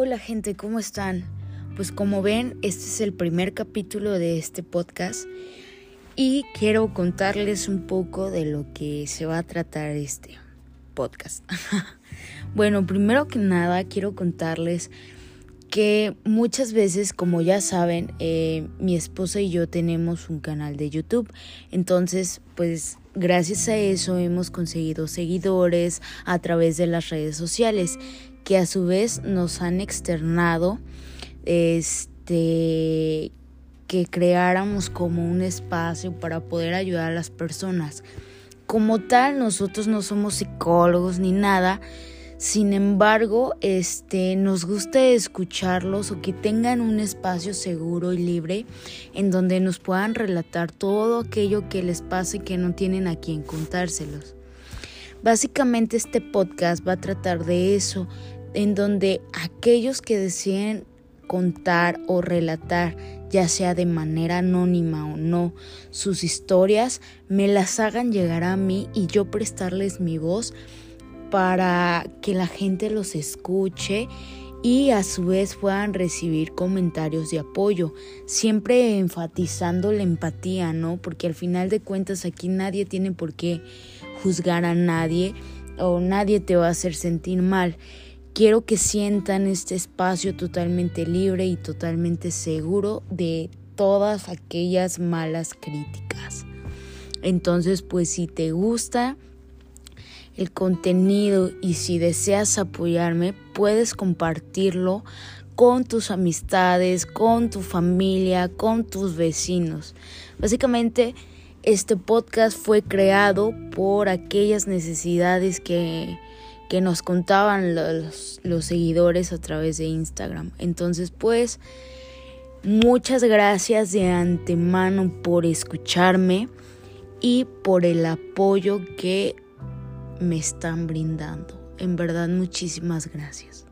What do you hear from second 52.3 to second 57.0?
y que no tienen a quien contárselos. Básicamente este podcast va a